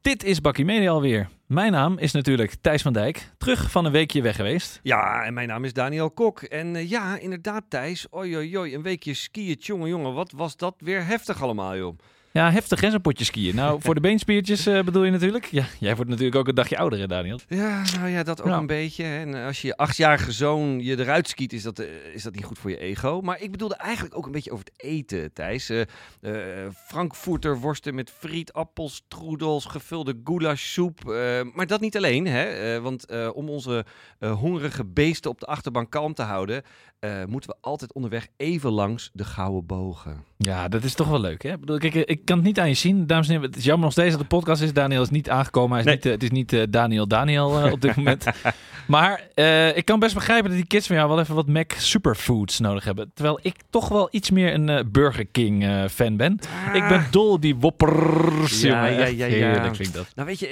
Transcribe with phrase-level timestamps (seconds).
[0.00, 1.28] dit is Bakkie Media alweer.
[1.46, 4.80] Mijn naam is natuurlijk Thijs van Dijk, terug van een weekje weg geweest.
[4.82, 6.42] Ja, en mijn naam is Daniel Kok.
[6.42, 10.56] En uh, ja, inderdaad Thijs, oi oi oi, een weekje skiën, jongen jongen, wat was
[10.56, 11.98] dat weer heftig allemaal joh.
[12.32, 13.54] Ja, heftig hè, zo'n potje skiën.
[13.54, 15.44] Nou, voor de beenspiertjes uh, bedoel je natuurlijk.
[15.44, 17.40] Ja, jij wordt natuurlijk ook een dagje ouder hè, Daniel?
[17.48, 18.56] Ja, nou ja, dat ook Ja.
[18.56, 19.04] een beetje.
[19.04, 22.44] En als je je achtjarige zoon je eruit skiet, is dat, eh, is dat niet
[22.44, 23.20] goed voor je ego.
[23.20, 25.68] Maar ik bedoelde eigenlijk ook een beetje over het eten, Thijs.
[25.68, 25.80] Eh
[26.20, 31.10] eh, Frankfurter worsten met friet, appels, troedels, gevulde goulashsoep.
[31.10, 32.42] Eh, maar dat niet alleen, hè.
[32.44, 33.84] Eh, want eh, om onze
[34.18, 36.62] eh, hongerige beesten op de achterbank kalm te houden...
[36.98, 40.24] eh, moeten we altijd onderweg even langs de Gouden Bogen.
[40.42, 41.52] Ja, dat is toch wel leuk hè?
[41.52, 43.48] Ik, bedoel, kijk, ik kan het niet aan je zien, dames en heren.
[43.48, 44.72] Het is jammer nog steeds dat de podcast is.
[44.72, 45.70] Daniel is niet aangekomen.
[45.70, 45.94] Hij is Nee.
[45.94, 48.24] niet, eh, het is niet eh, Daniel Daniel eh, op dit moment.
[48.86, 49.28] maar
[49.74, 52.84] ik kan best begrijpen dat die kids van jou wel even wat Mac Superfoods nodig
[52.84, 53.10] hebben.
[53.14, 56.38] Terwijl ik toch wel iets meer een Burger King fan ben.
[56.72, 58.60] Ik ben dol op die woppers.
[58.60, 59.26] Ja, ja, ja, ja.
[59.26, 60.06] Heerlijk vind ik dat.
[60.14, 60.46] Nou weet je,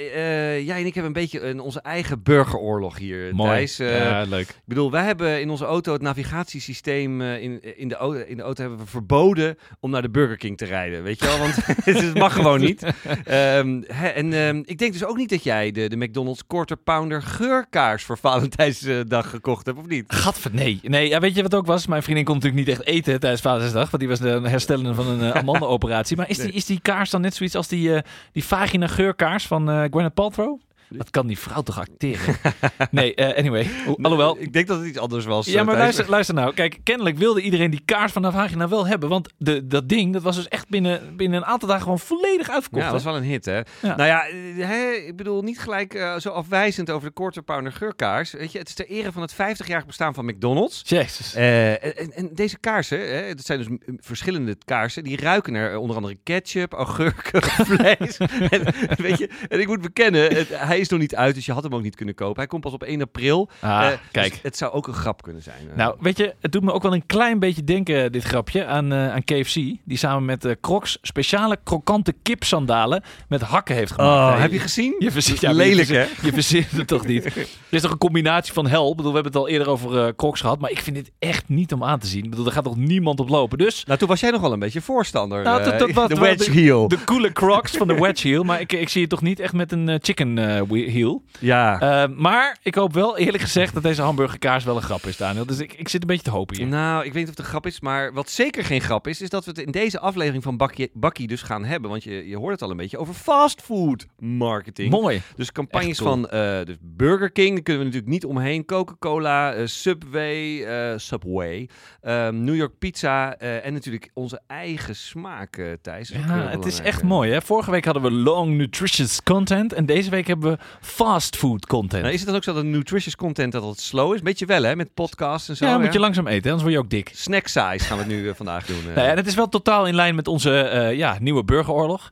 [0.65, 3.49] jij en ik hebben een beetje een, onze eigen burgeroorlog hier, Mooi.
[3.49, 3.77] Thijs.
[3.77, 4.49] Ja, leuk.
[4.49, 8.61] Ik bedoel, wij hebben in onze auto het navigatiesysteem in, in, de in de auto
[8.61, 11.03] hebben we verboden om naar de Burger King te rijden.
[11.03, 11.55] Weet je wel, want
[12.05, 12.83] het mag gewoon niet.
[13.23, 16.77] Ehm, hè, en ehm, ik denk dus ook niet dat jij de, de McDonald's Quarter
[16.77, 20.05] Pounder geurkaars voor Valentijnsdag gekocht hebt, of niet?
[20.07, 20.79] Gadver, nee.
[20.81, 21.87] Nee, ja, weet je wat ook was?
[21.87, 25.07] Mijn vriendin kon natuurlijk niet echt eten tijdens Vadersdag, want die was de herstellende van
[25.07, 26.17] een uh, amandel-operatie.
[26.17, 29.47] Maar is die, is die kaars dan net zoiets als die, eh die vagina geurkaars
[29.47, 30.59] van eh Gwyneth Paltrow?
[30.89, 32.35] Dat kan die vrouw toch acteren?
[32.91, 33.67] nee, eh, anyway.
[33.85, 35.45] Ho- Alhoewel, Ik denk dat het iets anders was.
[35.45, 36.53] ja, eh, maar luister, luister nou.
[36.53, 39.09] Kijk, kennelijk wilde iedereen die kaars van vagina wel hebben.
[39.09, 42.49] Want de, dat ding, dat was dus echt binnen, binnen een aantal dagen gewoon volledig
[42.49, 42.83] uitverkocht.
[42.85, 43.55] Ja, dat was wel een hit, hè?
[43.57, 43.65] Ja.
[43.81, 44.33] Nou ja, eh,
[44.67, 48.31] hè, ik bedoel niet gelijk zo afwijzend over de Quarter Pounder geurkaars.
[48.31, 50.81] Weet je, het is ter ere van het 50-jarig bestaan van McDonald's.
[50.85, 51.33] Jezus.
[51.33, 56.17] En, en deze kaarsen, hè, dat zijn dus verschillende kaarsen, die ruiken naar onder andere
[56.23, 57.43] ketchup, augurken,
[57.75, 58.17] vlees.
[58.17, 58.63] en,
[58.97, 61.63] weet je, en ik moet bekennen, het- hij is nog niet uit, dus je had
[61.63, 62.35] hem ook niet kunnen kopen.
[62.37, 63.49] Hij komt pas op 1 april.
[63.59, 64.31] ah, Eh, kijk.
[64.31, 65.69] dus het zou ook een grap kunnen zijn.
[65.71, 65.75] eh.
[65.77, 68.91] Nou, weet je, het doet me ook wel een klein beetje denken, dit grapje, aan,
[68.93, 69.53] eh, aan KFC.
[69.83, 74.35] Die samen met eh, Crocs speciale krokante kipsandalen met hakken heeft gemaakt.
[74.35, 74.95] oh, heb je gezien?
[74.99, 76.05] Je verzint, ja, Lelijk, je hè?
[76.21, 77.25] je verzint het toch niet?
[77.69, 78.89] Er is toch een combinatie van hel.
[78.91, 80.59] Ik bedoel, we hebben het al eerder over eh, Crocs gehad.
[80.59, 82.23] Maar ik vind dit echt niet om aan te zien.
[82.23, 83.57] Ik bedoel, daar gaat toch niemand op lopen.
[83.57, 85.43] Dus Nou, toen was jij nog wel een beetje voorstander.
[85.43, 86.87] Nou, eh, dat- dat was de wedge heel.
[86.87, 88.43] de coole Crocs van de wedge heel.
[88.43, 91.23] Maar ik, ik zie het toch niet echt met een eh, chicken eh, heel.
[91.39, 91.79] Ja.
[91.79, 95.45] Eh, maar ik hoop wel, eerlijk gezegd, dat deze hamburgerkaas wel een grap is, Daniel.
[95.45, 96.67] Dus ik, ik zit een beetje te hopen hier.
[96.67, 99.21] Nou, ik weet niet of het een grap is, maar wat zeker geen grap is,
[99.21, 101.89] is dat we het in deze aflevering van Bakkie, Bakkie dus gaan hebben.
[101.89, 104.91] Want je, je hoort het al een beetje over fastfood marketing.
[104.91, 105.21] Mooi.
[105.35, 106.09] Dus campagnes cool.
[106.09, 108.65] van eh, dus Burger King, daar kunnen we natuurlijk niet omheen.
[108.65, 111.69] Coca-Cola, eh, Subway, eh, Subway,
[112.01, 116.09] ehm, New York Pizza en natuurlijk onze eigen smaak, Thijs.
[116.09, 117.31] Ja, het is echt mooi.
[117.31, 117.41] Hè?
[117.41, 119.73] Vorige week hadden we long nutritious content.
[119.73, 122.01] En deze week hebben we fast food content.
[122.01, 124.21] Nou, is het dan ook zo dat nutritious content dat het slow is?
[124.21, 124.75] Beetje wel, hè?
[124.75, 125.65] Met podcasts en zo.
[125.65, 125.91] ja, moet hè?
[125.91, 127.11] je langzaam eten, anders word je ook dik.
[127.13, 128.77] Snack size gaan we het nu eh, vandaag doen.
[128.77, 128.83] eh.
[128.85, 132.09] Nou ja, en het is wel totaal in lijn met onze eh, ja, nieuwe burgeroorlog.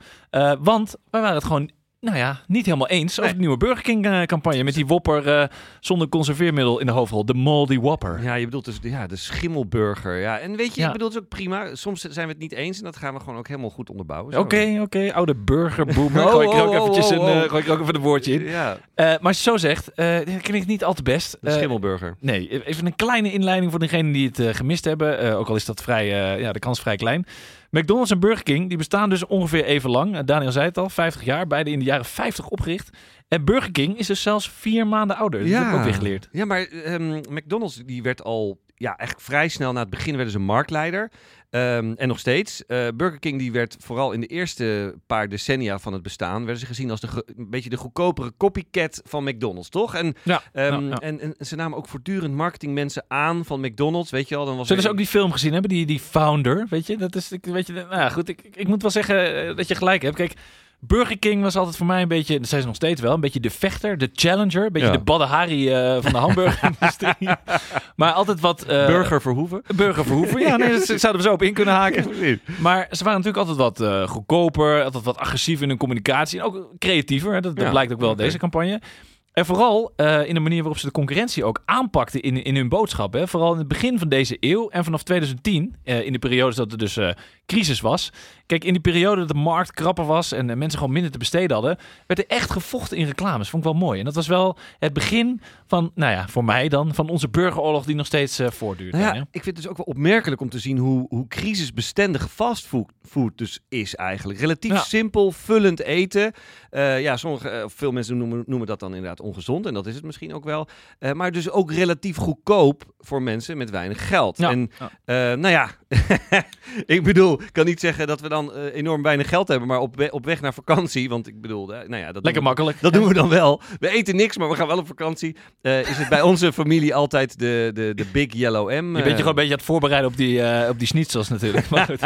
[0.59, 1.69] Want wij waren het gewoon
[1.99, 3.33] nou ja, niet helemaal eens over Nee.
[3.33, 4.63] de nieuwe Burger King eh, campagne.
[4.63, 5.43] Met die Whopper eh,
[5.79, 7.25] zonder conserveermiddel in de hoofdrol.
[7.25, 8.23] De Moldy Whopper.
[8.23, 10.19] Ja, je bedoelt dus de- ja, de schimmelburger.
[10.19, 10.39] Ja.
[10.39, 10.87] En weet je, Ja.
[10.87, 11.75] ik bedoel het is ook prima.
[11.75, 14.37] Soms zijn we het niet eens en dat gaan we gewoon ook helemaal goed onderbouwen.
[14.37, 15.13] Oké, oké.
[15.13, 16.15] Oude burgerboomer.
[16.27, 17.43] Oh, gooi ik er ook oh, eventjes een, oh, oh.
[17.43, 18.43] eh, gooi ik ook even een woordje in.
[18.43, 19.91] Ja, maar als je zo zegt,
[20.41, 21.37] klinkt niet al te best.
[21.41, 22.15] de schimmelburger.
[22.19, 25.35] Nee, even een kleine inleiding voor degenen die het gemist hebben.
[25.37, 26.07] Ook al is dat vrij,
[26.39, 27.25] ja, de kans vrij klein.
[27.77, 30.15] McDonald's en Burger King die bestaan dus ongeveer even lang.
[30.15, 31.47] Eh, Daniel zei het al, 50 jaar.
[31.47, 32.89] Beide in de jaren 50 opgericht.
[33.27, 35.39] En Burger King is dus zelfs vier maanden ouder.
[35.39, 36.29] Dat heb ik ook weer geleerd.
[36.31, 40.31] Ja, maar ehm, McDonald's die werd al ja, echt vrij snel na het begin werden
[40.31, 41.11] ze marktleider.
[41.49, 42.65] Ehm, en nog steeds.
[42.65, 46.39] Eh, Burger King die werd vooral in de eerste paar decennia van het bestaan...
[46.41, 47.07] werden ze gezien als de,
[47.37, 49.95] een beetje de goedkopere copycat van McDonald's, toch?
[49.95, 50.97] En, Ja, ehm, ja, ja.
[50.99, 54.45] En, en ze namen ook voortdurend marketingmensen aan van McDonald's, weet je wel.
[54.45, 55.69] Dan was Zullen ze ook die film gezien hebben?
[55.69, 56.97] Die, die Founder, weet je?
[56.97, 58.29] Dat is, ik- weet je, nou goed.
[58.29, 60.15] Ik, ik, ik moet wel zeggen eh, dat je gelijk hebt.
[60.15, 60.33] Kijk,
[60.79, 63.19] Burger King was altijd voor mij een beetje, dat zijn ze nog steeds wel, een
[63.19, 64.93] beetje de vechter, de challenger, een beetje Ja.
[64.93, 67.29] de Badahari eh van de hamburgerindustrie.
[67.95, 68.61] maar altijd wat...
[68.63, 69.61] eh, Burger Verhoeven.
[69.75, 70.39] Burger Verhoeven.
[70.41, 72.05] Ja, nee, dat zouden we zo op in kunnen haken.
[72.59, 76.39] Maar ze waren natuurlijk altijd wat eh, goedkoper, altijd wat agressiever in hun communicatie.
[76.39, 77.41] En ook creatiever, hè.
[77.41, 78.23] dat, dat blijkt ook wel oké.
[78.23, 78.81] deze campagne.
[79.37, 82.69] En vooral eh, in de manier waarop ze de concurrentie ook aanpakten in, in hun
[82.69, 83.13] boodschap.
[83.13, 83.27] Hè.
[83.27, 86.71] Vooral in het begin van deze eeuw en vanaf 2010, eh, in de periodes dat
[86.71, 87.09] er dus eh,
[87.45, 88.11] crisis was.
[88.45, 91.51] Kijk, in die periode dat de markt krapper was en mensen gewoon minder te besteden
[91.51, 93.49] hadden, werd er echt gevochten in reclames.
[93.49, 93.99] Vond ik wel mooi.
[93.99, 97.85] En dat was wel het begin van, nou ja, voor mij dan, van onze burgeroorlog
[97.85, 98.93] die nog steeds voortduurt.
[98.93, 102.31] Nou ja, ik vind het dus ook wel opmerkelijk om te zien hoe, hoe crisisbestendig
[102.31, 104.39] fastfood food dus is eigenlijk.
[104.39, 104.79] Relatief Ja.
[104.79, 106.33] simpel, vullend eten.
[106.71, 109.65] Ja, sommige, veel mensen noemen, noemen dat dan inderdaad ongezond.
[109.65, 110.67] En dat is het misschien ook wel.
[110.99, 114.37] Eh, maar dus ook relatief goedkoop voor mensen met weinig geld.
[114.37, 114.49] Ja.
[114.49, 114.89] En Ja.
[115.31, 115.69] eh, nou ja,
[116.85, 119.67] ik bedoel, ik kan niet zeggen dat we dan eh, enorm weinig geld hebben.
[119.67, 122.47] Maar op, we- op weg naar vakantie, want ik bedoel, nou ja, dat Lekker we-
[122.47, 122.81] makkelijk.
[122.81, 123.61] dat doen we dan wel.
[123.79, 125.35] We eten niks, maar we gaan wel op vakantie.
[125.61, 128.73] Is het bij onze familie altijd de, de, de Big Yellow M?
[128.73, 131.69] Je bent je gewoon een beetje aan het voorbereiden op die, op die schnitzels natuurlijk.
[131.69, 131.99] Maar goed,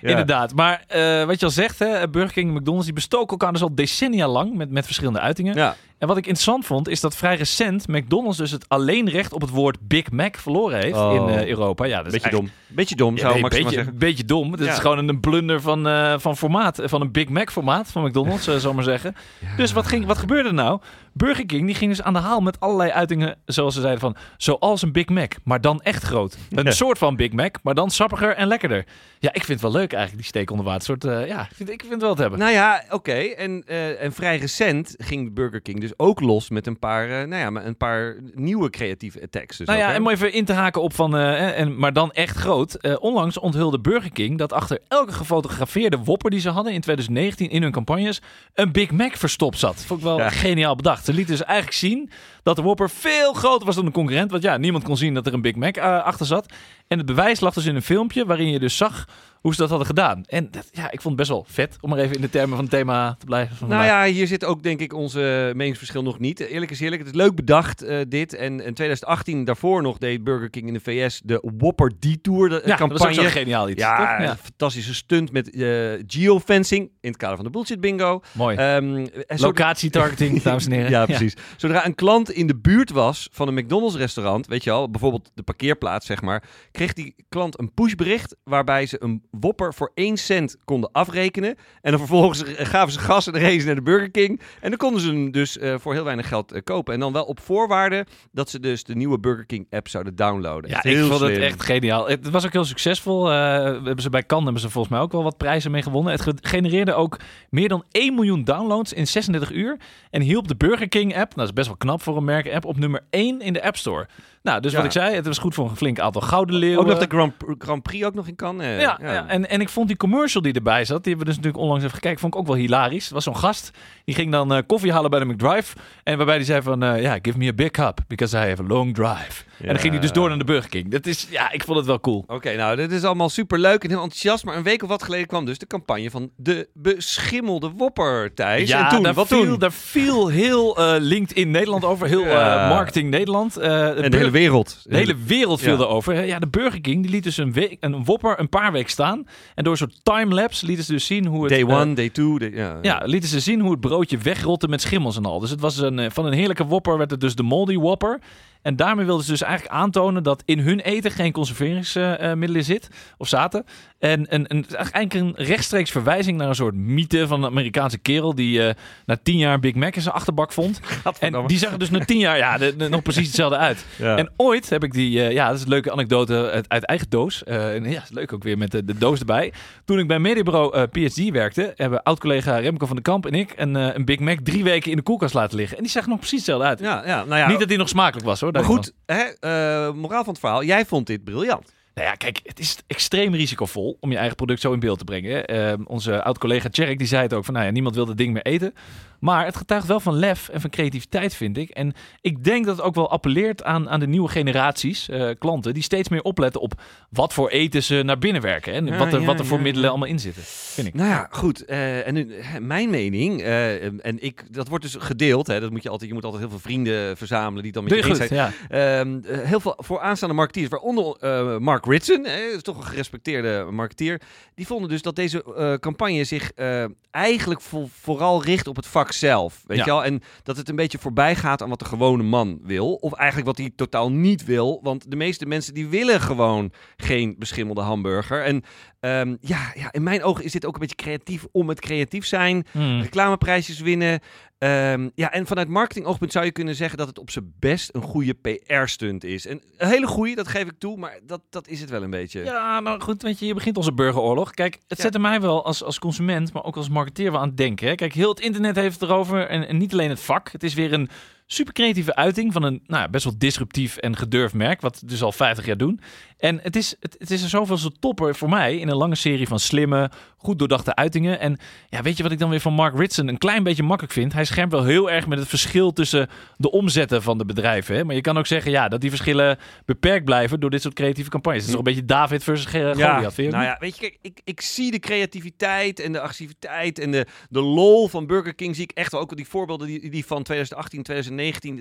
[0.00, 0.54] Inderdaad.
[0.54, 0.84] Maar
[1.26, 4.28] wat je al zegt, hè, Burger King en McDonald's, die bestoken elkaar dus al decennia
[4.28, 5.54] lang met, met verschillende uitingen.
[5.54, 5.76] Ja.
[5.98, 9.50] En wat ik interessant vond, is dat vrij recent McDonald's dus het alleenrecht op het
[9.50, 11.14] woord Big Mac verloren heeft Oh.
[11.14, 11.84] in eh, Europa.
[11.84, 12.50] Ja, dat is Beetje dom.
[12.66, 13.98] Beetje dom, Ja, zou nee, Max beetje, zeggen.
[13.98, 14.52] beetje dom.
[14.52, 14.72] Het Ja.
[14.72, 18.46] is gewoon een, blunder van, eh, van formaat, van een Big Mac formaat van McDonald's,
[18.48, 19.14] eh, zal ik maar zeggen.
[19.56, 20.80] Dus wat, ging, wat gebeurde er nou?
[21.16, 24.16] Burger King die ging dus aan de haal met allerlei uitingen, zoals ze zeiden van,
[24.36, 26.36] zoals een Big Mac, maar dan echt groot.
[26.50, 28.84] Een soort van Big Mac, maar dan sappiger en lekkerder.
[29.18, 30.82] Ja, ik vind het wel leuk eigenlijk, die steek onder water.
[30.82, 32.38] Soort, eh, ja, ik vind, ik vind het wel te hebben.
[32.38, 33.12] Nou ja, oké.
[33.12, 37.10] En, eh, en vrij recent ging Burger King dus ook los met een paar, eh,
[37.28, 39.56] nou ja, met een paar nieuwe creatieve attacks.
[39.56, 39.96] Dus Nou ook, ja, hè?
[39.96, 42.98] en om even in te haken op van, en, maar dan echt groot.
[43.00, 47.62] Onlangs onthulde Burger King dat achter elke gefotografeerde wopper die ze hadden in 2019 in
[47.62, 48.22] hun campagnes
[48.54, 49.84] een Big Mac verstopt zat.
[49.84, 50.30] Vond ik wel Ja.
[50.30, 51.03] geniaal bedacht.
[51.04, 52.10] Ze lieten dus eigenlijk zien
[52.42, 54.30] dat de wopper veel groter was dan de concurrent.
[54.30, 56.52] Want ja, niemand kon zien dat er een Big Mac eh, achter zat.
[56.88, 59.08] En het bewijs lag dus in een filmpje waarin je dus zag
[59.44, 60.22] hoe ze dat hadden gedaan.
[60.26, 62.54] En dat, ja, ik vond het best wel vet om maar even in de termen
[62.56, 63.56] van het thema te blijven.
[63.56, 64.06] van Nou vandaag.
[64.06, 66.40] ja, hier zit ook denk ik onze meningsverschil nog niet.
[66.40, 68.34] Eerlijk is eerlijk, het is leuk bedacht eh, dit.
[68.34, 72.62] En in 2018 daarvoor nog deed Burger King in de VS de Whopper Detour de,
[72.64, 73.30] ja, dat was ook campagne.
[73.30, 73.80] geniaal iets.
[73.80, 78.20] ja, een fantastische stunt met eh, geofencing in het kader van de bullshit bingo.
[78.32, 78.56] mooi.
[78.56, 80.90] Ehm, en zo- Locatietargeting, dames en heren.
[80.90, 81.34] Ja, precies.
[81.56, 85.30] Zodra een klant in de buurt was van een McDonald's restaurant, weet je al, bijvoorbeeld
[85.34, 90.16] de parkeerplaats zeg maar, kreeg die klant een pushbericht waarbij ze een wopper voor 1
[90.16, 91.54] cent konden afrekenen.
[91.80, 94.40] En dan vervolgens gaven ze gas en ze naar de Burger King.
[94.60, 96.94] En dan konden ze hem dus eh, voor heel weinig geld eh, kopen.
[96.94, 100.70] En dan wel op voorwaarde dat ze dus de nieuwe Burger King app zouden downloaden.
[100.70, 102.08] Ja, Echt ik heel vond het echt geniaal.
[102.08, 103.30] Het was ook heel succesvol.
[103.32, 106.12] Eh, hebben ze bij Cannes hebben ze volgens mij ook wel wat prijzen mee gewonnen.
[106.12, 107.16] Het ge- genereerde ook
[107.50, 109.76] meer dan 1 miljoen downloads in 36 uur.
[110.10, 112.64] En hielp de Burger King app, nou dat is best wel knap voor een merk-app,
[112.64, 114.06] op nummer 1 in de App Store.
[114.44, 114.76] Nou, dus Ja.
[114.76, 116.78] wat ik zei, het was goed voor een flink aantal gouden leeuwen.
[116.80, 118.56] Ook nog de Grand, Grand Prix ook nog in kan.
[118.60, 119.26] Ja, ja.
[119.28, 121.84] En, en ik vond die commercial die erbij zat, die hebben we dus natuurlijk onlangs
[121.84, 123.08] even gekeken, vond ik ook wel hilarisch.
[123.08, 123.70] Er was zo'n gast,
[124.04, 125.76] die ging dan eh, koffie halen bij de McDrive.
[126.02, 128.62] En waarbij die zei van, eh, ja, give me a big cup, because I have
[128.62, 129.44] a long drive.
[129.60, 130.90] En dan ging hij dus door naar de Burger King.
[130.90, 132.24] Dat is, ja, ik vond het wel cool.
[132.26, 134.44] Oké, nou, dit is allemaal super leuk en heel enthousiast.
[134.44, 138.68] Maar een week of wat geleden kwam dus de campagne van de beschimmelde wopper, Thijs.
[138.68, 139.58] Ja, en toen, daar, wat viel, toen?
[139.58, 142.06] daar viel heel eh, LinkedIn Nederland over.
[142.06, 143.56] Heel eh, marketing Nederland.
[143.56, 144.80] Eh, En de hele wereld.
[144.88, 145.78] de hele wereld viel Ja.
[145.80, 146.24] erover.
[146.24, 149.26] Ja, de Burger King die liet dus een, week, een wopper een paar weken staan.
[149.54, 151.50] En door een soort timelapse lieten ze dus zien hoe het...
[151.50, 152.38] Day eh, one, day two.
[152.38, 152.78] day- ja.
[152.82, 155.40] ja, lieten ze zien hoe het broodje wegrotte met schimmels en al.
[155.40, 158.20] Dus het was een, eh, van een heerlijke wopper werd het dus de moldy wopper.
[158.64, 162.88] En daarmee wilden ze dus eigenlijk aantonen dat in hun eten geen conserveringsmiddelen zit
[163.18, 163.64] of zaten.
[163.98, 167.50] En, en, en het is eigenlijk een rechtstreeks verwijzing naar een soort mythe van een
[167.50, 168.74] Amerikaanse kerel die eh,
[169.06, 170.80] na tien jaar een Big Mac in zijn achterbak vond.
[171.20, 173.84] En die zag er dus na tien jaar ja, de- de- nog precies hetzelfde uit.
[173.96, 174.16] Ja.
[174.16, 177.06] En ooit heb ik die, eh, ja, dat is een leuke anekdote uit, uit eigen
[177.10, 177.44] doos.
[177.44, 179.52] Eh, en ja, is leuk ook weer met de, de doos erbij.
[179.84, 183.52] Toen ik bij Mediabureau eh PSD werkte, hebben oud-collega Remco van den Kamp en ik
[183.56, 185.76] een, eh, een Big Mac drie weken in de koelkast laten liggen.
[185.76, 186.80] En die zag er nog precies hetzelfde uit.
[186.80, 187.48] ja, ja, nou ja.
[187.48, 188.52] Niet dat die nog smakelijk was hoor.
[188.54, 190.64] Maar goed, hè, eh, moraal van het verhaal.
[190.64, 191.72] Jij vond dit briljant.
[191.94, 195.04] Nou ja, kijk, het is extreem risicovol om je eigen product zo in beeld te
[195.04, 195.30] brengen.
[195.30, 195.40] hè.
[195.40, 198.32] Eh, onze oud-collega Tjerk die zei het ook van, nou ja, niemand wil dat ding
[198.32, 198.74] meer eten.
[199.18, 201.70] Maar het getuigt wel van lef en van creativiteit, vind ik.
[201.70, 205.74] En ik denk dat het ook wel appelleert aan, aan de nieuwe generaties, eh, klanten,
[205.74, 208.72] die steeds meer opletten op wat voor eten ze naar binnen werken.
[208.72, 210.86] hè, En Ja, wat er, ja, wat er voor ja, middelen allemaal in zitten, vind
[210.86, 210.94] ik.
[210.94, 211.64] Nou ja, goed.
[211.64, 215.46] eh, en nu, mijn mening, eh, en ik, dat wordt dus gedeeld.
[215.46, 217.84] Hè, dat moet je, altijd, je moet altijd heel veel vrienden verzamelen die het dan
[217.84, 218.52] met je eens zijn.
[218.68, 224.20] Ehm, eh, heel veel vooraanstaande marketeers, waaronder eh, Mark Ritson, is toch een gerespecteerde marketeer,
[224.54, 228.86] die vonden dus dat deze eh, campagne zich eh, eigenlijk vo- vooral richt op het
[228.86, 229.62] vak zelf.
[229.66, 229.84] Weet Ja.
[229.84, 230.04] je wel?
[230.04, 232.94] En dat het een beetje voorbij gaat aan wat de gewone man wil.
[232.94, 234.80] Of eigenlijk wat hij totaal niet wil.
[234.82, 238.42] Want de meeste mensen die willen gewoon geen beschimmelde hamburger.
[238.44, 238.62] En
[239.00, 242.26] ehm, ja, ja, in mijn ogen is dit ook een beetje creatief om het creatief
[242.26, 243.00] zijn Hmm.
[243.00, 244.20] reclameprijsjes winnen.
[244.64, 248.02] Ehm, ja, en vanuit marketingoogpunt zou je kunnen zeggen dat het op zijn best een
[248.02, 249.46] goede PR-stunt is.
[249.46, 252.10] En een hele goede, dat geef ik toe, maar dat, dat is het wel een
[252.10, 252.44] beetje.
[252.44, 254.50] Ja, nou goed, weet je, je begint onze burgeroorlog.
[254.50, 255.02] Kijk, het Ja.
[255.04, 257.88] zette mij wel als, als consument, maar ook als marketeer wel aan het denken.
[257.88, 257.94] Hè.
[257.94, 260.52] Kijk, heel het internet heeft het erover en, en niet alleen het vak.
[260.52, 261.08] Het is weer een
[261.46, 265.22] super creatieve uiting van een nou, ja, best wel disruptief en gedurfd merk, wat dus
[265.22, 266.00] al 50 jaar doen.
[266.38, 269.14] En het is, het, het is er zoveel zo topper voor mij in een lange
[269.14, 271.40] serie van slimme, goed doordachte uitingen.
[271.40, 271.58] En
[271.88, 274.32] ja, weet je wat ik dan weer van Mark Ritson een klein beetje makkelijk vind?
[274.32, 277.96] Hij schermt wel heel erg met het verschil tussen de omzetten van de bedrijven.
[277.96, 278.04] Hè?
[278.04, 281.30] Maar je kan ook zeggen ja, dat die verschillen beperkt blijven door dit soort creatieve
[281.30, 281.62] campagnes.
[281.62, 284.00] Het is toch een beetje David versus Goliath, vind je ook nou ja, weet je,
[284.00, 288.54] kijk, ik, ik zie de creativiteit en de agressiviteit en de, de lol van Burger
[288.54, 289.20] King zie ik echt wel.
[289.20, 291.33] Ook die voorbeelden die, die van 2018, 2019,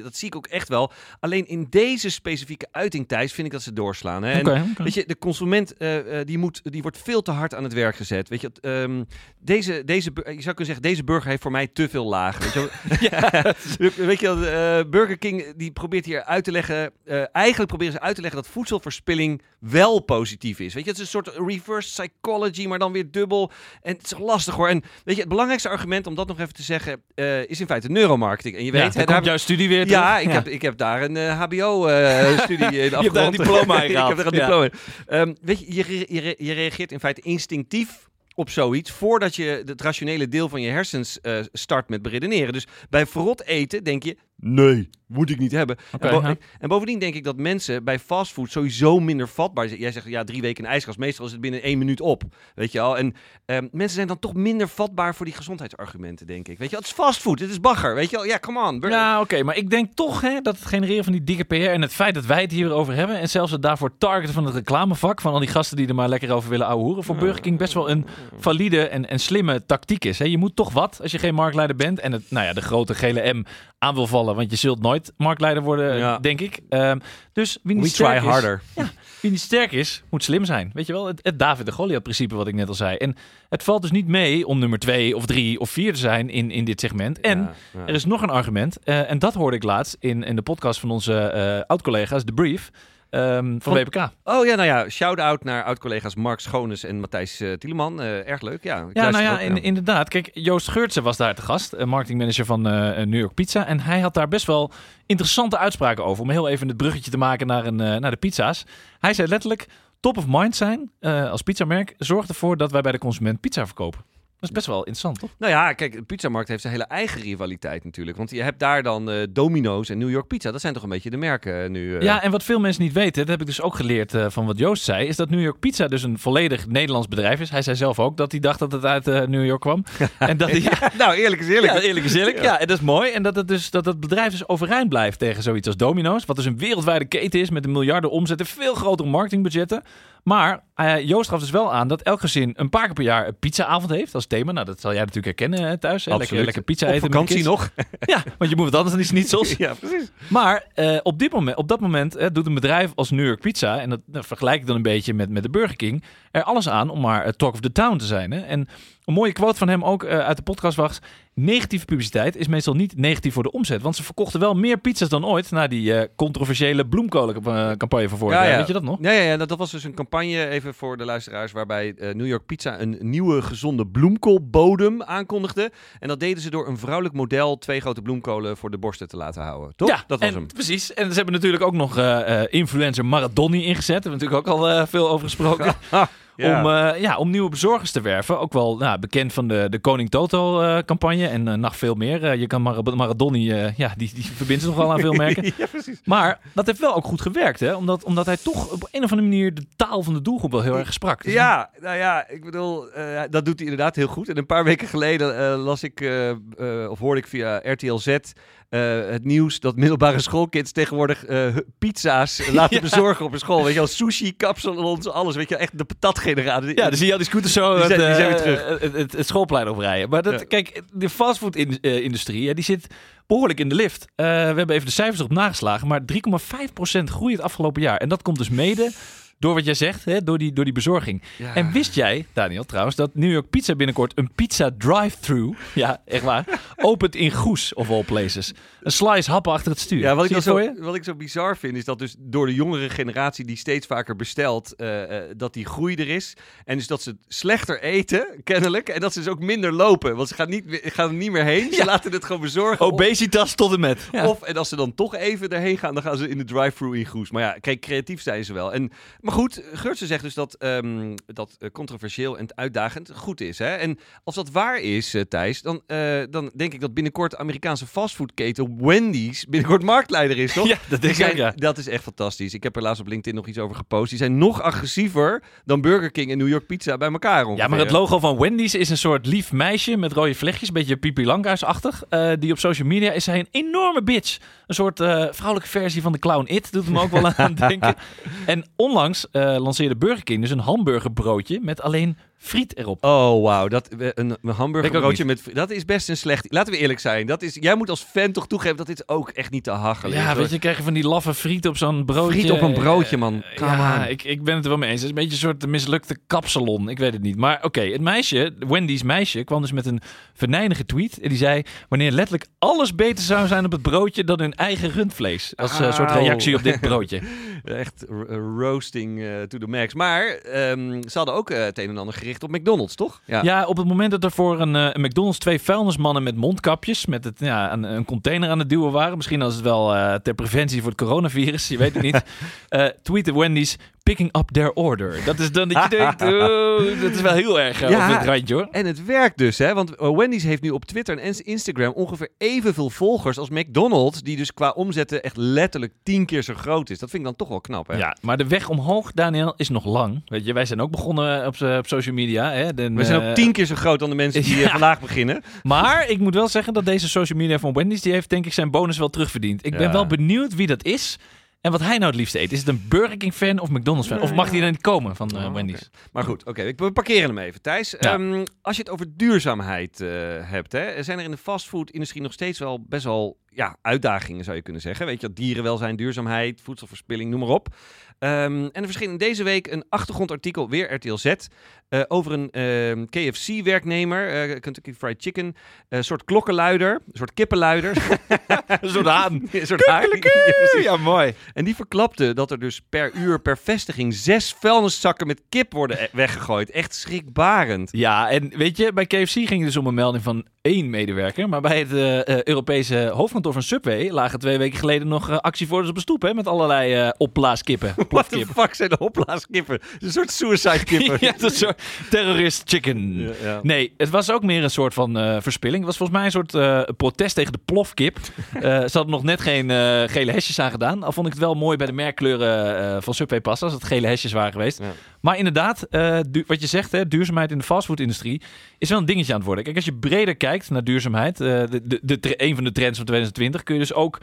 [0.03, 0.91] dat zie ik ook echt wel.
[1.19, 4.23] Alleen in deze specifieke uiting, Thijs, vind ik dat ze doorslaan.
[4.23, 4.31] Hè?
[4.31, 4.73] En.
[4.77, 7.73] Weet je, de consument eh, eh, die, moet, die wordt veel te hard aan het
[7.73, 8.29] werk gezet.
[8.29, 9.03] Weet je, ehm,
[9.39, 12.41] deze, deze, je zou kunnen zeggen, deze burger heeft voor mij te veel lagen.
[12.41, 12.53] Weet
[12.99, 14.05] je, wel?
[14.07, 16.91] weet je eh, Burger King die probeert hier uit te leggen,
[17.31, 20.73] eigenlijk proberen ze uit te leggen dat voedselverspilling wel positief is.
[20.73, 23.51] Weet je, het is een soort reverse psychology, maar dan weer dubbel.
[23.81, 24.69] En het is lastig hoor.
[24.69, 27.01] En weet je, het belangrijkste argument om dat nog even te zeggen,
[27.47, 28.55] is in feite neuromarketing.
[28.55, 30.27] En je Ja, weet, hè, daar- jouw studie weer ja, terug.
[30.27, 33.39] ik, Heb, ik heb daar een eh, HBO-studie in hebt daar afgerond.
[33.39, 34.17] een diploma in ik heb gehaald.
[34.17, 34.39] daar een Ja.
[34.45, 34.71] diploma in.
[35.07, 39.81] Ehm, weet je, je, je, je reageert in feite instinctief op zoiets voordat je het
[39.81, 42.53] rationele deel van je hersens eh, start met beredeneren.
[42.53, 45.77] Dus bij verrot eten denk je, nee, moet ik niet hebben.
[45.91, 46.35] En, bo- ja.
[46.59, 49.79] en bovendien denk ik dat mensen bij fastfood sowieso minder vatbaar zijn.
[49.79, 50.97] Jij zegt, ja, drie weken in ijskast.
[50.97, 52.23] Meestal is het binnen één minuut op,
[52.55, 52.97] weet je al.
[52.97, 53.13] En
[53.45, 56.57] ehm, mensen zijn dan toch minder vatbaar voor die gezondheidsargumenten, denk ik.
[56.57, 58.25] Weet je het is fastfood, het is bagger, weet je wel.
[58.25, 58.79] Ja, come on.
[58.79, 61.53] Burger- Ja, oké, maar ik denk toch hè, dat het genereren van die dikke PR
[61.55, 64.55] en het feit dat wij het hierover hebben en zelfs het daarvoor targeten van het
[64.55, 67.57] reclamevak van al die gasten die er maar lekker over willen ouwehoeren, voor Burger King
[67.57, 68.05] best wel een
[68.39, 70.19] valide en, en slimme tactiek is.
[70.19, 70.25] Hè.
[70.25, 72.95] Je moet toch wat als je geen marktleider bent en het, nou ja, de grote
[72.95, 73.43] gele M
[73.77, 76.17] aan wil vallen, want je zult nooit marktleider worden, Ja.
[76.19, 76.59] denk ik.
[76.69, 76.99] Ehm,
[77.33, 78.61] dus wie niet We try sterk is, harder.
[79.21, 80.71] wie niet sterk is, moet slim zijn.
[80.73, 82.95] Weet je wel, het, het David de Goliath-principe wat ik net al zei.
[82.97, 83.15] En
[83.49, 86.51] het valt dus niet mee om nummer twee of drie of vier te zijn in,
[86.51, 87.19] in dit segment.
[87.21, 87.87] En Ja, ja.
[87.87, 88.77] er is nog een argument.
[88.83, 92.33] eh, en dat hoorde ik laatst in, in de podcast van onze eh, oud-collega's, The
[92.33, 92.71] Brief,
[93.13, 94.09] ehm, van Van- WPK.
[94.23, 98.01] Oh ja, nou ja, shout-out naar oud-collega's Mark Schoones en Matthijs eh Tieleman.
[98.01, 98.85] Eh, erg leuk, ja.
[98.93, 100.09] Ja, nou ja, in- inderdaad.
[100.09, 103.65] Kijk, Joost Geurtsen was daar te gast, eh, marketingmanager van New York Pizza.
[103.65, 104.71] En hij had daar best wel
[105.05, 106.23] interessante uitspraken over.
[106.23, 108.65] Om heel even het bruggetje te maken naar, een, naar de pizza's.
[108.99, 109.67] Hij zei letterlijk,
[109.99, 110.91] top of mind zijn
[111.31, 113.99] als pizzamerk zorgt ervoor dat wij bij de consument pizza verkopen.
[114.43, 115.29] Dat is best wel interessant, toch?
[115.37, 118.17] Nou ja, kijk, de pizzamarkt heeft zijn hele eigen rivaliteit natuurlijk.
[118.17, 120.51] Want je hebt daar dan eh, Domino's en New York Pizza.
[120.51, 121.95] Dat zijn toch een beetje de merken eh, nu.
[121.97, 122.01] eh.
[122.01, 124.57] Ja, en wat veel mensen niet weten, dat heb ik dus ook geleerd van wat
[124.57, 127.49] Joost zei, is dat New York Pizza dus een volledig Nederlands bedrijf is.
[127.49, 129.83] Hij zei zelf ook dat hij dacht dat het uit New York kwam.
[130.19, 130.63] en dat hij,
[130.97, 131.73] nou, eerlijk is eerlijk.
[131.73, 132.41] Ja, eerlijk is eerlijk.
[132.41, 132.59] Ja.
[132.59, 133.11] en dat is mooi.
[133.11, 136.25] En dat het, dus, dat het bedrijf dus overeind blijft tegen zoiets als Domino's.
[136.25, 139.83] Wat dus een wereldwijde keten is met een miljarden omzet en veel grotere marketingbudgetten.
[140.23, 143.27] Maar eh, Joost gaf dus wel aan dat elk gezin een paar keer per jaar
[143.27, 144.51] een pizzaavond heeft als thema.
[144.51, 146.05] Nou, dat zal jij natuurlijk herkennen hè, thuis.
[146.05, 146.17] Hè?
[146.17, 147.07] Lekker, lekker pizza Op eten.
[147.07, 147.69] de vakantie nog.
[147.99, 149.55] Ja, want je moet wat anders dan die schnitzels.
[149.65, 150.11] ja, precies.
[150.27, 153.39] Maar eh, op, dit moment, op dat moment eh, doet een bedrijf als New York
[153.39, 156.69] Pizza, en dat vergelijk ik dan een beetje met, met de Burger King, er alles
[156.69, 158.31] aan om maar het talk of the town te zijn.
[158.31, 158.39] Hè?
[158.39, 158.67] En
[159.05, 160.99] een mooie quote van hem ook eh, uit de podcast was,
[161.33, 165.09] negatieve publiciteit is meestal niet negatief voor de omzet, want ze verkochten wel meer pizza's
[165.09, 168.51] dan ooit na die eh, controversiële bloemkolencampagne van vorig Ja, jaar.
[168.51, 168.57] ja.
[168.57, 168.97] Weet je dat nog?
[169.01, 172.13] Ja, ja, ja dat, dat was dus een campagne, even voor de luisteraars, waarbij eh,
[172.13, 175.71] New York Pizza een nieuwe gezonde bloemkoolbodem aankondigde.
[175.99, 179.17] En dat deden ze door een vrouwelijk model twee grote bloemkolen voor de borsten te
[179.17, 179.75] laten houden.
[179.75, 179.87] Toch?
[179.89, 180.47] Ja, dat was en, hem.
[180.47, 180.93] Precies.
[180.93, 181.97] En ze hebben natuurlijk ook nog
[182.49, 184.03] influencer Maradoni ingezet.
[184.03, 185.75] Daar hebben we natuurlijk ook al veel over gesproken.
[186.35, 186.59] Ja.
[186.59, 188.39] Om, eh, ja, om nieuwe bezorgers te werven.
[188.39, 191.95] Ook wel nou, bekend van de, de Koning Toto eh, campagne en eh, nog veel
[191.95, 192.35] meer.
[192.35, 195.53] Je kan Mar Maradoni, ja, die, die verbindt zich nog wel aan veel merken.
[195.57, 196.01] ja, precies.
[196.05, 197.75] Maar dat heeft wel ook goed gewerkt, hè?
[197.75, 200.61] Omdat, omdat hij toch op een of andere manier de taal van de doelgroep wel
[200.61, 201.23] heel erg sprak.
[201.23, 202.85] Dus Ja, nou ja, ik bedoel,
[203.29, 204.29] dat doet hij inderdaad heel goed.
[204.29, 206.11] En een paar weken geleden las ik,
[206.89, 208.17] of hoorde ik via RTL Z,
[208.73, 212.81] eh, het nieuws dat middelbare schoolkids tegenwoordig eh, pizza's laten Ja.
[212.81, 213.63] bezorgen op een school.
[213.63, 215.35] Weet je wel, sushi, kapsalons, alles.
[215.35, 216.75] Weet je wel, echt de patatgeneratie.
[216.75, 218.41] Ja, dan zie je al die scooters zo Die het, zijn- die zijn weer eh,
[218.41, 218.79] terug.
[218.81, 220.09] Het, het, het schoolplein oprijden.
[220.09, 220.45] Maar dat, Ja.
[220.45, 222.87] kijk, de fastfood-industrie die zit
[223.27, 224.05] behoorlijk in de lift.
[224.15, 227.97] Eh, we hebben even de cijfers erop nageslagen, maar 3,5% groei het afgelopen jaar.
[227.97, 228.91] En dat komt dus mede
[229.43, 231.21] door wat jij zegt, hè, door, die, door die bezorging.
[231.37, 231.55] Ja.
[231.55, 236.23] En wist jij, Daniel, trouwens, dat New York Pizza binnenkort een pizza drive-thru, ja, echt
[236.23, 236.45] waar,
[236.75, 238.53] opent in Goes, of all places.
[238.81, 239.99] Een slice happen achter het stuur.
[239.99, 240.73] Ja, wat ik, Zie zo, je?
[240.79, 244.15] wat ik zo bizar vind, is dat dus door de jongere generatie die steeds vaker
[244.15, 246.33] bestelt, eh, eh, dat die groei er is.
[246.65, 248.89] En dus dat ze slechter eten, kennelijk.
[248.89, 250.15] En dat ze dus ook minder lopen.
[250.15, 251.71] Want ze gaan, niet, meer- gaan er niet meer heen.
[251.71, 251.85] Ze Ja.
[251.85, 252.85] laten het gewoon bezorgen.
[252.85, 254.07] Obesitas tot en met.
[254.11, 254.27] Ja.
[254.27, 256.97] Of, en als ze dan toch even erheen gaan, dan gaan ze in de drive-thru
[256.97, 257.31] in Goes.
[257.31, 258.73] Maar ja, kijk, creatief zijn ze wel.
[258.73, 263.59] En, maar goed, Geurtsen zegt dus dat ehm, dat eh, controversieel en uitdagend goed is.
[263.59, 263.75] Hè?
[263.75, 267.37] En als dat waar is, eh, Thijs, dan, eh, dan denk ik dat binnenkort de
[267.37, 270.67] Amerikaanse fastfoodketen Wendy's binnenkort marktleider is, toch?
[270.73, 271.53] Ja, dat denk ik ja.
[271.55, 272.53] Dat is echt fantastisch.
[272.53, 274.09] Ik heb er laatst op LinkedIn nog iets over gepost.
[274.09, 277.63] Die zijn nog agressiever dan Burger King en New York Pizza bij elkaar ongeveer.
[277.63, 280.67] Ja, maar het logo van Wendy's is een soort lief meisje met rode vlechtjes.
[280.67, 282.03] Een beetje Pipi Langhuis-achtig.
[282.39, 284.37] Die op social media is hij een enorme bitch.
[284.67, 284.97] Een soort
[285.31, 286.71] vrouwelijke versie van de clown It.
[286.71, 287.95] Doet hem ook wel aan denken.
[288.45, 293.03] En onlangs lanceerde Burger King dus een hamburgerbroodje met alleen friet erop.
[293.03, 293.67] Oh, wauw.
[293.67, 295.43] Dat, een, een hamburgerbroodje met...
[295.53, 296.45] Dat is best een slecht...
[296.49, 297.27] Laten we eerlijk zijn.
[297.27, 300.17] Dat is, jij moet als fan toch toegeven dat dit ook echt niet te hachelen
[300.17, 300.23] is.
[300.23, 302.39] Ja, weet je, krijg je van die laffe friet op zo'n broodje.
[302.39, 303.43] Friet op een broodje, man.
[303.43, 305.01] Eh, Come ja, ik, ik ben het er wel mee eens.
[305.01, 306.89] Het is een beetje een soort mislukte kapsalon.
[306.89, 307.37] Ik weet het niet.
[307.37, 310.01] Maar oké, het meisje, Wendy's meisje, kwam dus met een
[310.33, 311.19] venijnige tweet.
[311.19, 314.91] En die zei, wanneer letterlijk alles beter zou zijn op het broodje dan hun eigen
[314.91, 315.53] rundvlees.
[315.55, 317.21] Als eh, soort reactie op dit broodje.
[317.63, 318.05] Echt
[318.57, 319.93] roasting eh, to the max.
[319.93, 323.21] Maar ehm, ze hadden ook eh, het een en ander gericht op McDonald's, toch?
[323.25, 327.05] Ja, op het moment dat er voor een, eh, een McDonald's twee vuilnismannen met mondkapjes,
[327.05, 329.15] met het, ja, een, een container aan het duwen waren.
[329.15, 332.23] Misschien als het wel eh, ter preventie voor het coronavirus, je weet het niet.
[333.03, 335.21] tweette Wendy's, picking up their order.
[335.25, 338.09] Dat is dan dat je denkt, oh, dat is wel heel erg eh, Ja.
[338.11, 338.67] op het randje hoor.
[338.71, 339.73] En het werkt dus, hè?
[339.73, 344.37] Want eh, Wendy's heeft nu op Twitter en Instagram ongeveer evenveel volgers als McDonald's, die
[344.37, 346.99] dus qua omzetten echt letterlijk tien keer zo groot is.
[346.99, 347.97] Dat vind ik dan toch wel knap, hè?
[347.97, 350.21] Ja, maar de weg omhoog, Daniel, is nog lang.
[350.25, 352.51] Weet je, wij zijn ook begonnen op, z'n- op social media.
[352.51, 352.73] Hè?
[352.73, 354.69] De, We zijn eh, ook tien keer zo groot dan de mensen die eh, Ja.
[354.69, 355.43] vandaag beginnen.
[355.63, 358.53] Maar ik moet wel zeggen dat deze social media van Wendy's, die heeft denk ik
[358.53, 359.65] zijn bonus wel terugverdiend.
[359.65, 359.91] Ik ben Ja.
[359.91, 361.17] wel benieuwd wie dat is
[361.63, 362.51] en wat hij nou het liefst eet.
[362.51, 364.17] Is het een Burger King fan of McDonald's fan?
[364.17, 364.65] Nee, of mag die ja.
[364.65, 365.89] er niet komen van eh, Oh, Wendy's?
[366.11, 367.95] Maar goed, oké, we parkeren hem even, Thijs.
[367.99, 368.13] Ja.
[368.13, 370.09] Ehm, als je het over duurzaamheid eh,
[370.41, 374.55] hebt, hè, zijn er in de fastfood-industrie nog steeds wel best wel ja, uitdagingen, zou
[374.55, 375.05] je kunnen zeggen.
[375.05, 377.67] Weet je, dierenwelzijn, duurzaamheid, voedselverspilling, noem maar op.
[378.19, 381.33] Ehm, en er verscheen in deze week een achtergrondartikel, weer RTL Z,
[381.89, 385.55] eh, over een ehm, KFC-werknemer, eh, Kentucky Fried Chicken,
[385.89, 387.97] een soort klokkenluider, een soort kippenluider.
[388.81, 389.33] Een soort haan.
[389.51, 390.07] een soort haan.
[390.81, 391.33] Ja, mooi.
[391.53, 396.01] En die verklapte dat er dus per uur per vestiging zes vuilniszakken met kip worden
[396.01, 396.69] e- weggegooid.
[396.69, 397.89] Echt schrikbarend.
[397.91, 401.49] Ja, en weet je, bij KFC ging het dus om een melding van één medewerker.
[401.49, 405.37] Maar bij het eh, eh, Europese hoofdkantoor van Subway lagen twee weken geleden nog eh,
[405.37, 406.21] actievoerders op de stoep.
[406.21, 407.93] Hè, met allerlei eh opblaaskippen.
[407.97, 408.55] The plofkippen.
[408.55, 409.79] fuck zijn de opblaaskippen?
[409.99, 411.17] Een soort suicide kippen.
[411.27, 413.19] ja, een soort terrorist chicken.
[413.19, 413.59] Ja, ja.
[413.63, 415.77] Nee, het was ook meer een soort van eh, verspilling.
[415.77, 418.17] Het was volgens mij een soort protest tegen de plofkip.
[418.61, 419.69] Ze hadden nog net geen
[420.09, 421.03] gele hesjes aan gedaan.
[421.03, 424.07] Al vond ik het wel mooi bij de merkkleuren van Subway passen, als het gele
[424.07, 424.79] hesjes waren geweest.
[424.79, 424.91] Ja.
[425.21, 425.87] Maar inderdaad,
[426.47, 428.41] wat je zegt, hè, duurzaamheid in de fastfoodindustrie
[428.77, 429.63] is wel een dingetje aan het worden.
[429.63, 433.05] Kijk, als je breder kijkt naar duurzaamheid, de, de, de, een van de trends van
[433.33, 434.19] 2020, kun je dus ook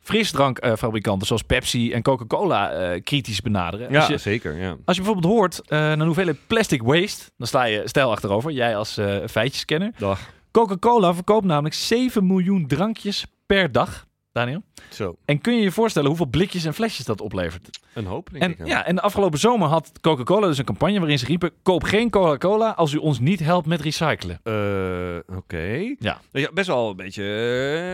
[0.00, 3.90] frisdrankfabrikanten zoals Pepsi en Coca-Cola eh, kritisch benaderen.
[3.90, 4.56] Ja, Als je, zeker.
[4.56, 4.76] Ja.
[4.84, 8.50] als je bijvoorbeeld hoort eh naar de hoeveelheid plastic waste, dan sta je stijl achterover.
[8.52, 9.92] Jij als eh feitjeskenner.
[9.98, 10.20] Dag.
[10.50, 14.06] Coca-Cola verkoopt namelijk 7 miljoen drankjes per dag.
[14.34, 14.62] Daniel.
[14.90, 17.80] Zo, En kun je je voorstellen hoeveel blikjes en flesjes dat oplevert?
[17.94, 18.66] een hoop, denk En, ik.
[18.66, 22.10] ja, en de afgelopen zomer had Coca-Cola dus een campagne waarin ze riepen: koop geen
[22.10, 24.40] Coca-Cola als u ons niet helpt met recyclen.
[24.42, 25.94] Eh, Oké.
[25.98, 26.20] Ja.
[26.32, 27.22] Ja, Best wel een beetje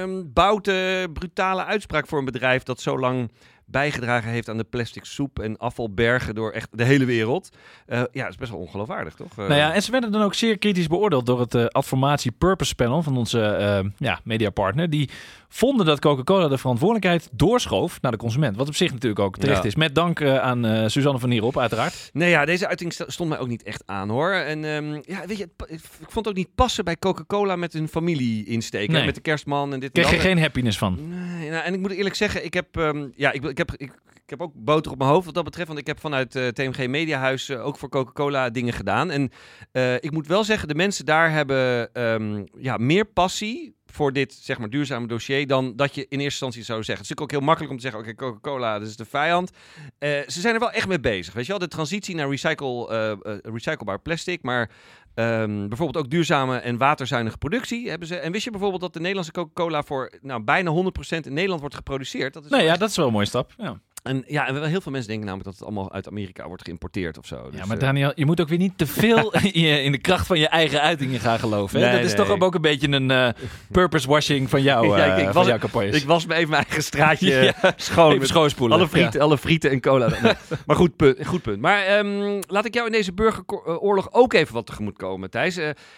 [0.08, 3.30] uh, boute, brutale uitspraak voor een bedrijf dat zo lang
[3.66, 7.48] bijgedragen heeft aan de plastic soep en afvalbergen door echt de hele wereld.
[7.86, 9.30] Eh, ja, dat is best wel ongeloofwaardig, toch?
[9.30, 12.74] Eh, Nou ja, en ze werden dan ook zeer kritisch beoordeeld door het Adformatie Purpose
[12.74, 14.90] Panel van onze ja, mediapartner.
[14.90, 15.10] Die
[15.52, 18.56] vonden dat Coca-Cola de verantwoordelijkheid doorschoof naar de consument.
[18.56, 19.68] Wat op zich natuurlijk ook terecht Ja.
[19.68, 19.74] is.
[19.74, 22.10] Met dank eh, aan eh, Suzanne van Nierop, uiteraard.
[22.12, 24.30] Nee, ja, deze uiting st- stond mij ook niet echt aan, hoor.
[24.32, 27.88] En ehm, ja, weet je, ik vond het ook niet passen bij Coca-Cola met hun
[27.88, 28.92] familie insteken.
[28.92, 29.04] Nee.
[29.04, 30.98] Met de kerstman en dit Kreeg je geen happiness van.
[31.08, 33.92] Nee, nou, en ik moet eerlijk zeggen, ik heb, ehm, ja, ik, ik, heb, ik,
[34.32, 35.68] ik heb ook boter op mijn hoofd wat dat betreft.
[35.68, 39.10] Want ik heb vanuit eh, TMG Mediahuis eh, ook voor Coca-Cola dingen gedaan.
[39.10, 39.30] En
[39.72, 44.32] eh, ik moet wel zeggen, de mensen daar hebben ehm, ja, meer passie voor dit
[44.32, 47.04] zeg maar duurzame dossier dan dat je in eerste instantie zou zeggen.
[47.04, 49.50] Het is natuurlijk ook heel makkelijk om te zeggen, oké, Coca-Cola, dat is de vijand.
[49.98, 51.60] Ze zijn er wel echt mee bezig, weet je wel.
[51.60, 54.70] De transitie naar recycle, recyclebaar plastic, maar
[55.14, 58.16] ehm, bijvoorbeeld ook duurzame en waterzuinige productie hebben ze.
[58.16, 61.74] En wist je bijvoorbeeld dat de Nederlandse Coca-Cola voor nou, bijna 100% in Nederland wordt
[61.76, 62.32] geproduceerd?
[62.34, 63.52] Dat is Nee, wel ja, echt- dat is wel een mooie stap.
[63.56, 63.80] Ja.
[64.02, 67.18] En ja, en heel veel mensen denken namelijk dat het allemaal uit Amerika wordt geïmporteerd
[67.18, 67.36] of zo.
[67.36, 69.32] Ja, Dus, maar eh, Daniel, je moet ook weer niet te veel
[69.86, 71.80] in de kracht van je eigen uitingen gaan geloven.
[71.80, 71.86] Hè?
[71.86, 72.26] Nee, dat is nee.
[72.26, 73.28] toch ook een beetje een eh,
[73.70, 75.96] purpose washing van jou, Ja, ik- eh, ik van was- jouw campagnes.
[75.96, 77.28] ik was me even mijn eigen straatje
[77.62, 78.12] Ja, schoon.
[78.12, 78.78] Even schoonspoelen.
[78.78, 80.08] alle, frieten, alle frieten en cola.
[80.22, 80.32] Nee,
[80.66, 81.26] maar goed punt.
[81.26, 81.60] Goed punt.
[81.60, 85.54] Maar ehm, laat ik jou in deze burgeroorlog ook even wat tegemoet komen, Thijs.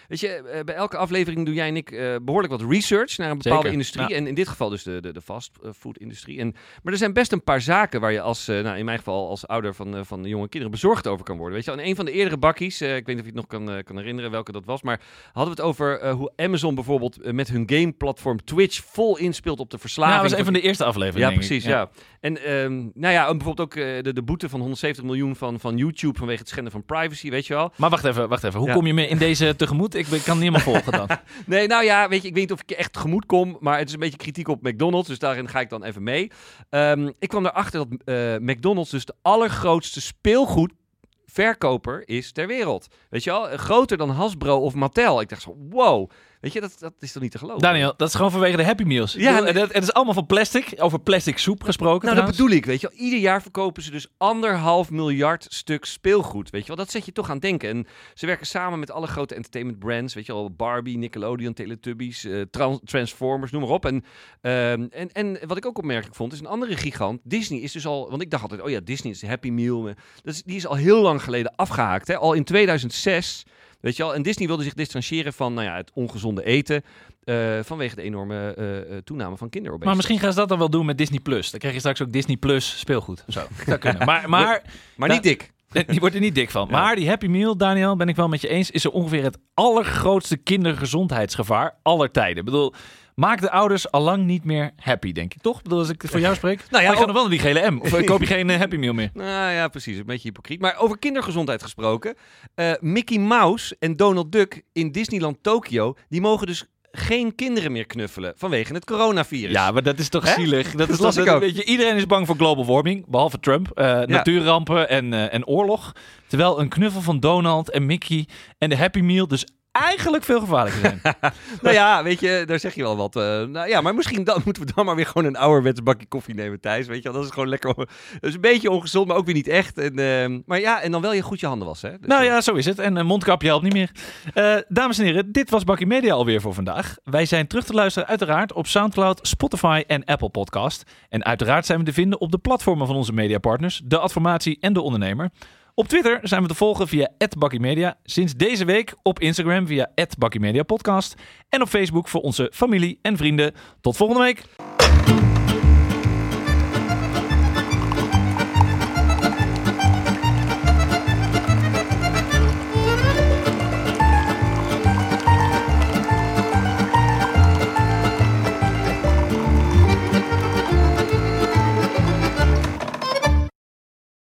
[0.07, 3.37] Weet je, bij elke aflevering doen jij en ik eh, behoorlijk wat research naar een
[3.37, 4.15] bepaalde Zeker, industrie.
[4.15, 6.39] En in dit geval dus de, de, de fastfood-industrie.
[6.39, 8.97] En Maar er zijn best een paar zaken waar je als, eh, nou, in mijn
[8.97, 11.55] geval als ouder van, eh, van jonge kinderen bezorgd over kan worden.
[11.55, 11.79] Weet je, wel.
[11.79, 13.83] in een van de eerdere bakkies, eh, ik weet niet of je het nog kan,
[13.83, 14.99] kan herinneren welke dat was, maar
[15.33, 19.77] hadden we het over hoe Amazon bijvoorbeeld met hun gameplatform Twitch vol inspeelt op de
[19.77, 20.15] verslaving.
[20.15, 21.27] Ja, dat was een van de eerste afleveringen.
[21.27, 21.39] ja, ik.
[21.47, 21.63] precies.
[21.65, 21.89] Ja.
[22.19, 25.77] En ehm, nou ja, en bijvoorbeeld ook de, de boete van 170 miljoen van, van
[25.77, 27.71] YouTube vanwege het schenden van privacy, weet je wel.
[27.77, 28.59] Maar wacht even, wacht even.
[28.59, 28.73] Hoe Ja.
[28.73, 29.95] kom je me in deze tegemoet?
[29.95, 31.07] Ik ben- kan niet helemaal volgen dan.
[31.45, 33.87] Nee, nou ja, weet je, ik weet niet of ik echt tegemoet kom, maar het
[33.87, 36.31] is een beetje kritiek op McDonald's, dus daarin ga ik dan even mee.
[36.69, 42.87] Ehm, ik kwam erachter dat eh, McDonald's dus de allergrootste speelgoedverkoper is ter wereld.
[43.09, 45.21] Weet je wel, groter dan Hasbro of Mattel.
[45.21, 46.09] Ik dacht zo, wow,
[46.43, 47.61] weet je, dat, dat is toch niet te geloven?
[47.61, 49.13] Daniel, dat is gewoon vanwege de Happy Meals.
[49.13, 49.53] Ja, Ja, nee.
[49.53, 50.73] het, het is allemaal van plastic.
[50.77, 52.99] Over plastic soep gesproken Nou, dat bedoel ik, weet je wel.
[52.99, 56.75] Ieder jaar verkopen ze dus anderhalf miljard stuk speelgoed, weet je wel.
[56.75, 57.69] Dat zet je toch aan denken.
[57.69, 60.51] En ze werken samen met alle grote entertainment brands, weet je wel.
[60.51, 63.85] Barbie, Nickelodeon, Teletubbies, eh, Tran- Transformers, noem maar op.
[63.85, 64.03] En,
[64.41, 67.19] ehm, en, en wat ik ook opmerkelijk vond, is een andere gigant.
[67.23, 69.83] Disney is dus al, want ik dacht altijd, oh ja, Disney is Happy Meal.
[70.21, 72.17] Dat is, die is al heel lang geleden afgehaakt, hè.
[72.17, 73.43] Al in 2006,
[73.83, 74.15] weet je wel.
[74.15, 76.83] En Disney wilde zich distancieren van, nou ja, het ongezonde eten.
[77.23, 79.85] eh, vanwege de enorme eh, eh, toename van kinderobesitas.
[79.85, 81.51] Maar misschien gaan ze dat dan wel doen met Disney Plus.
[81.51, 83.23] Dan krijg je straks ook Disney Plus speelgoed.
[83.27, 84.05] Zo, zou kunnen.
[84.11, 84.61] Maar, maar
[84.95, 85.51] Maar niet dik.
[85.87, 86.67] die wordt er niet dik van.
[86.69, 86.71] Ja.
[86.79, 89.37] Maar die Happy Meal, Daniel, ben ik wel met je eens, is er ongeveer het
[89.53, 92.37] allergrootste kindergezondheidsgevaar aller tijden.
[92.37, 92.73] Ik bedoel,
[93.15, 95.41] maak de ouders allang niet meer happy, denk ik.
[95.41, 95.61] Toch?
[95.61, 96.59] Bedoel, als ik voor jou spreek.
[96.69, 97.79] Nou ja, maar je gaat ook- nog wel naar die gele M.
[97.79, 99.09] Of eh, koop je geen eh, Happy Meal meer?
[99.13, 99.97] Nou ja, precies.
[99.97, 100.61] Een beetje hypocriet.
[100.61, 102.15] Maar over kindergezondheid gesproken.
[102.55, 105.95] eh, Mickey Mouse en Donald Duck in Disneyland Tokyo...
[106.09, 109.51] die mogen dus geen kinderen meer knuffelen vanwege het coronavirus.
[109.51, 110.33] Ja, maar dat is toch Hè?
[110.33, 110.71] zielig.
[110.71, 111.39] Dat is las toch, ik ook.
[111.39, 113.71] Weet je, iedereen is bang voor global warming, behalve Trump.
[114.07, 115.91] Natuurrampen en, en oorlog.
[116.27, 120.81] Terwijl een knuffel van Donald en Mickey en de Happy Meal dus eigenlijk veel gevaarlijker
[120.81, 121.01] zijn.
[121.61, 123.15] Nou ja, weet je, daar zeg je wel wat.
[123.15, 126.05] eh, nou ja, maar misschien dan, moeten we dan maar weer gewoon een ouderwets bakje
[126.07, 126.87] koffie nemen, Thijs.
[126.87, 127.75] Weet je wel, dat is gewoon lekker.
[127.75, 127.87] Dat
[128.19, 129.77] is een beetje ongezond, maar ook weer niet echt.
[129.77, 131.91] En, ehm, maar ja, en dan wel je goed je handen wassen.
[131.91, 131.97] Hè?
[131.97, 132.79] Dus, nou eh, ja, zo is het.
[132.79, 133.91] En een mondkapje helpt niet meer.
[134.33, 136.95] Eh, dames en heren, dit was Bakkie Media alweer voor vandaag.
[137.03, 140.83] Wij zijn terug te luisteren uiteraard op Soundcloud, Spotify en Apple Podcast.
[141.09, 144.73] En uiteraard zijn we te vinden op de platformen van onze mediapartners, De Adformatie en
[144.73, 145.29] De Ondernemer.
[145.75, 147.97] Op Twitter zijn we te volgen via @bakkiemedia.
[148.03, 151.15] Sinds deze week op Instagram via @bakkiemediapodcast
[151.49, 153.53] en op Facebook voor onze familie en vrienden.
[153.81, 154.43] Tot volgende week.